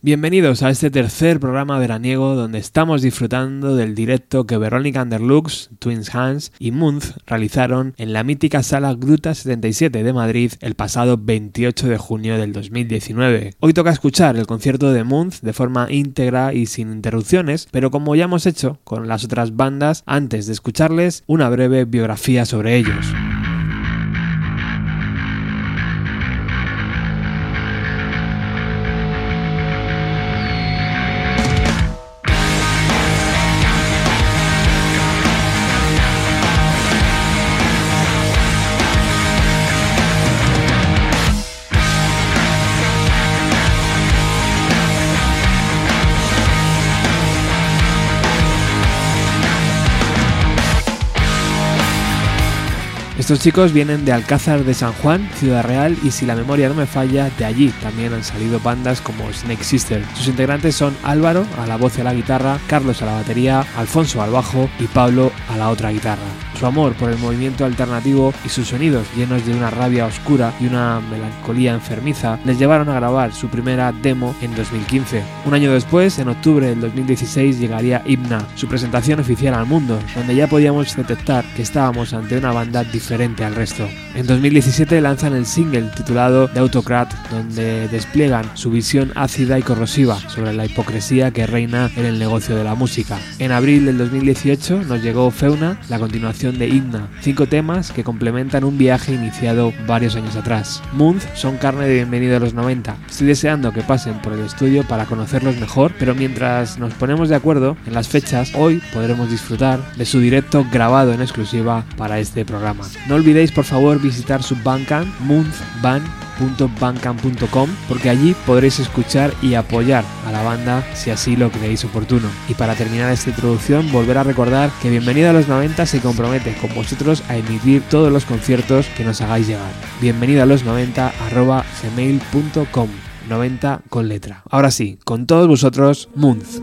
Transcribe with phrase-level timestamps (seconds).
[0.00, 6.14] Bienvenidos a este tercer programa veraniego donde estamos disfrutando del directo que Verónica Underlux, Twins
[6.14, 11.88] Hands y Munz realizaron en la mítica sala Gruta 77 de Madrid el pasado 28
[11.88, 13.54] de junio del 2019.
[13.58, 18.14] Hoy toca escuchar el concierto de Munz de forma íntegra y sin interrupciones, pero como
[18.14, 23.04] ya hemos hecho con las otras bandas, antes de escucharles, una breve biografía sobre ellos.
[53.18, 56.76] Estos chicos vienen de Alcázar de San Juan, Ciudad Real, y si la memoria no
[56.76, 60.04] me falla, de allí también han salido bandas como Snake Sister.
[60.14, 63.66] Sus integrantes son Álvaro a la voz y a la guitarra, Carlos a la batería,
[63.76, 66.47] Alfonso al bajo y Pablo a la otra guitarra.
[66.58, 70.66] Su amor por el movimiento alternativo y sus sonidos llenos de una rabia oscura y
[70.66, 75.22] una melancolía enfermiza les llevaron a grabar su primera demo en 2015.
[75.46, 80.34] Un año después, en octubre del 2016, llegaría Himna, su presentación oficial al mundo, donde
[80.34, 83.88] ya podíamos detectar que estábamos ante una banda diferente al resto.
[84.16, 90.16] En 2017 lanzan el single titulado The Autocrat, donde despliegan su visión ácida y corrosiva
[90.28, 93.16] sobre la hipocresía que reina en el negocio de la música.
[93.38, 98.64] En abril del 2018 nos llegó Feuna, la continuación de Igna, cinco temas que complementan
[98.64, 100.82] un viaje iniciado varios años atrás.
[100.92, 102.96] Moons son carne de bienvenido a los 90.
[103.08, 107.36] Estoy deseando que pasen por el estudio para conocerlos mejor, pero mientras nos ponemos de
[107.36, 112.44] acuerdo en las fechas, hoy podremos disfrutar de su directo grabado en exclusiva para este
[112.44, 112.84] programa.
[113.08, 115.08] No olvidéis por favor visitar su Bandcamp,
[116.38, 122.28] moonthband.bandcamp.com porque allí podréis escuchar y apoyar a la banda si así lo creéis oportuno.
[122.48, 126.54] Y para terminar esta introducción, volver a recordar que Bienvenido a los 90 se compromete
[126.60, 129.70] con vosotros a emitir todos los conciertos que nos hagáis llegar.
[130.00, 132.88] Bienvenido a los 90 arroba gmail.com
[133.28, 134.42] 90 con letra.
[134.50, 136.60] Ahora sí, con todos vosotros, Munz.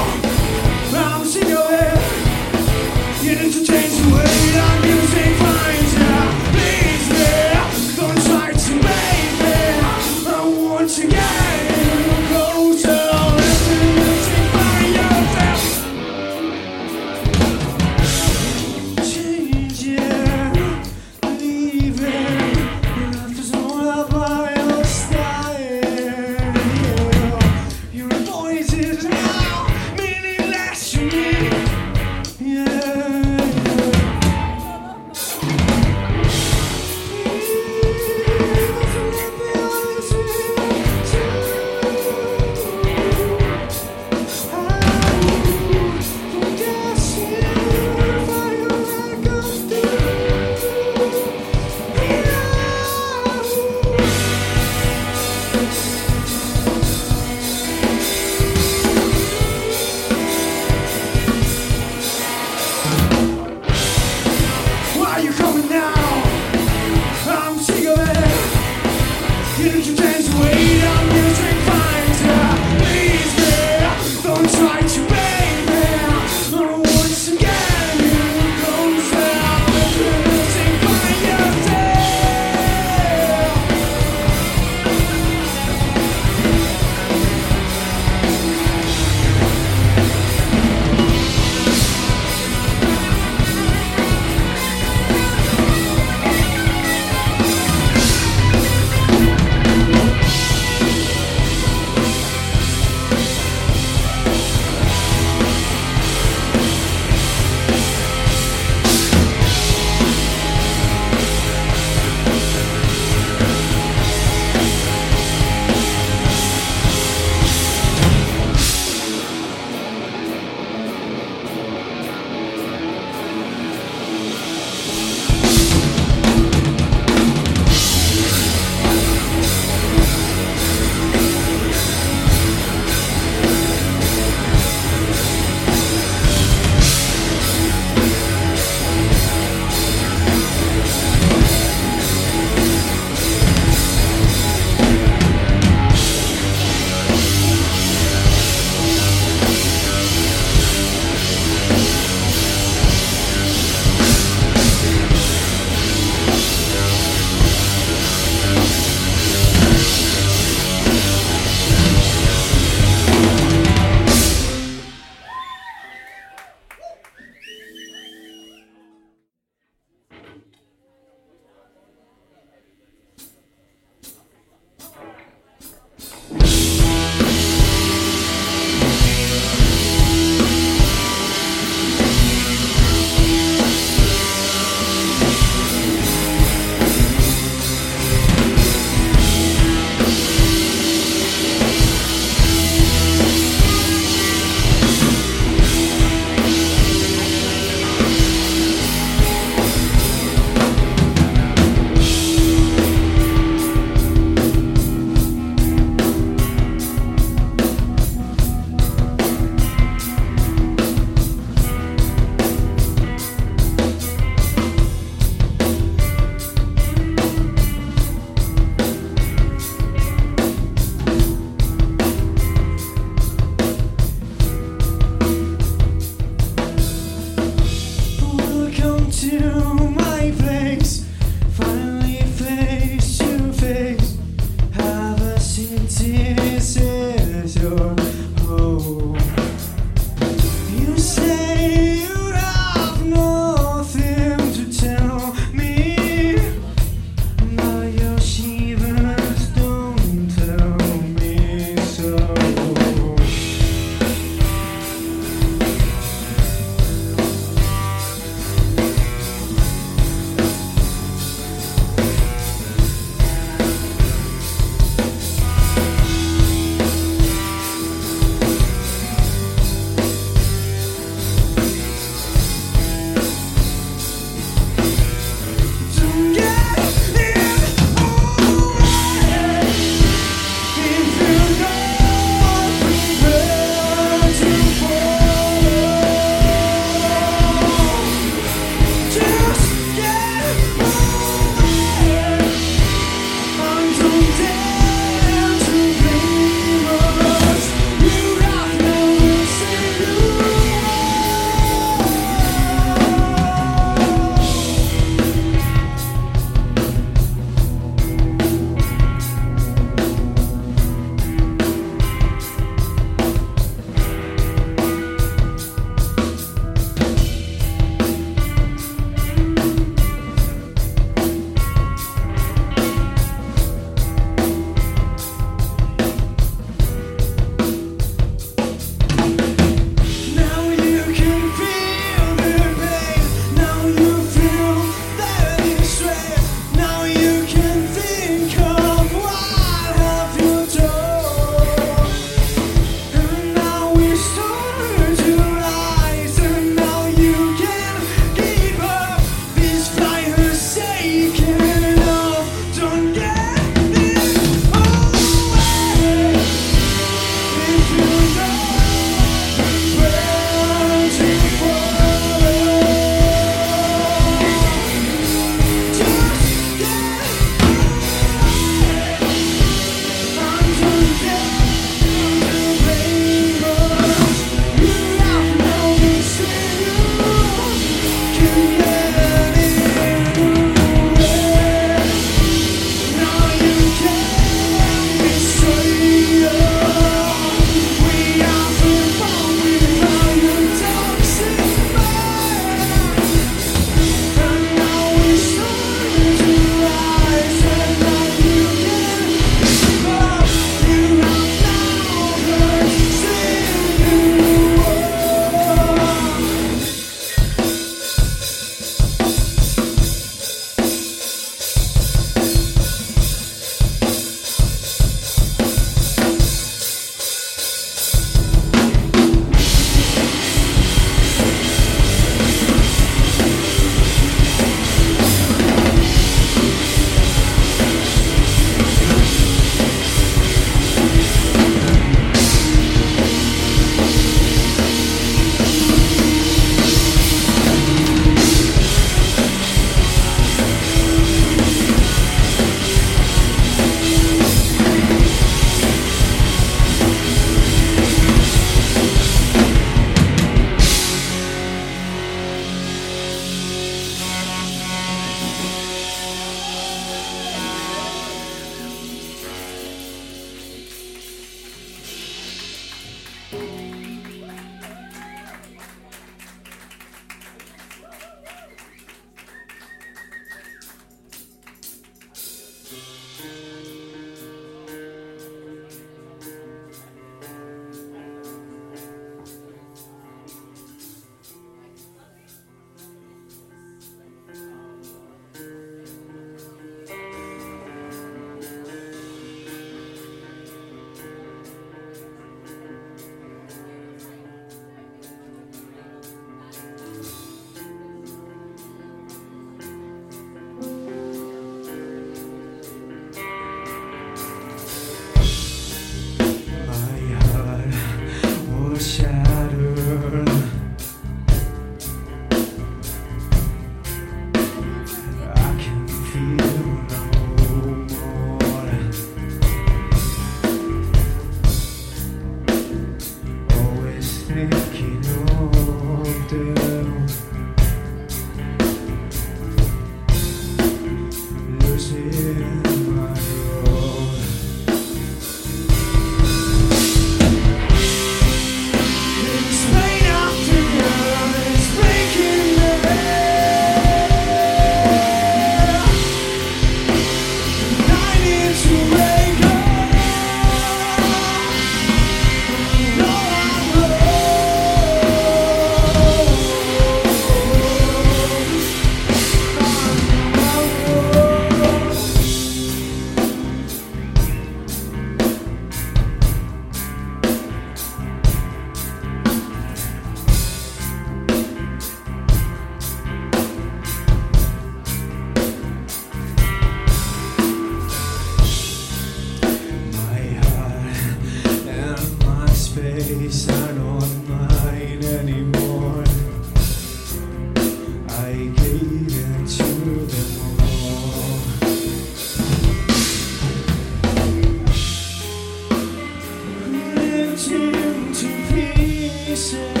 [597.67, 600.00] breaks to pieces.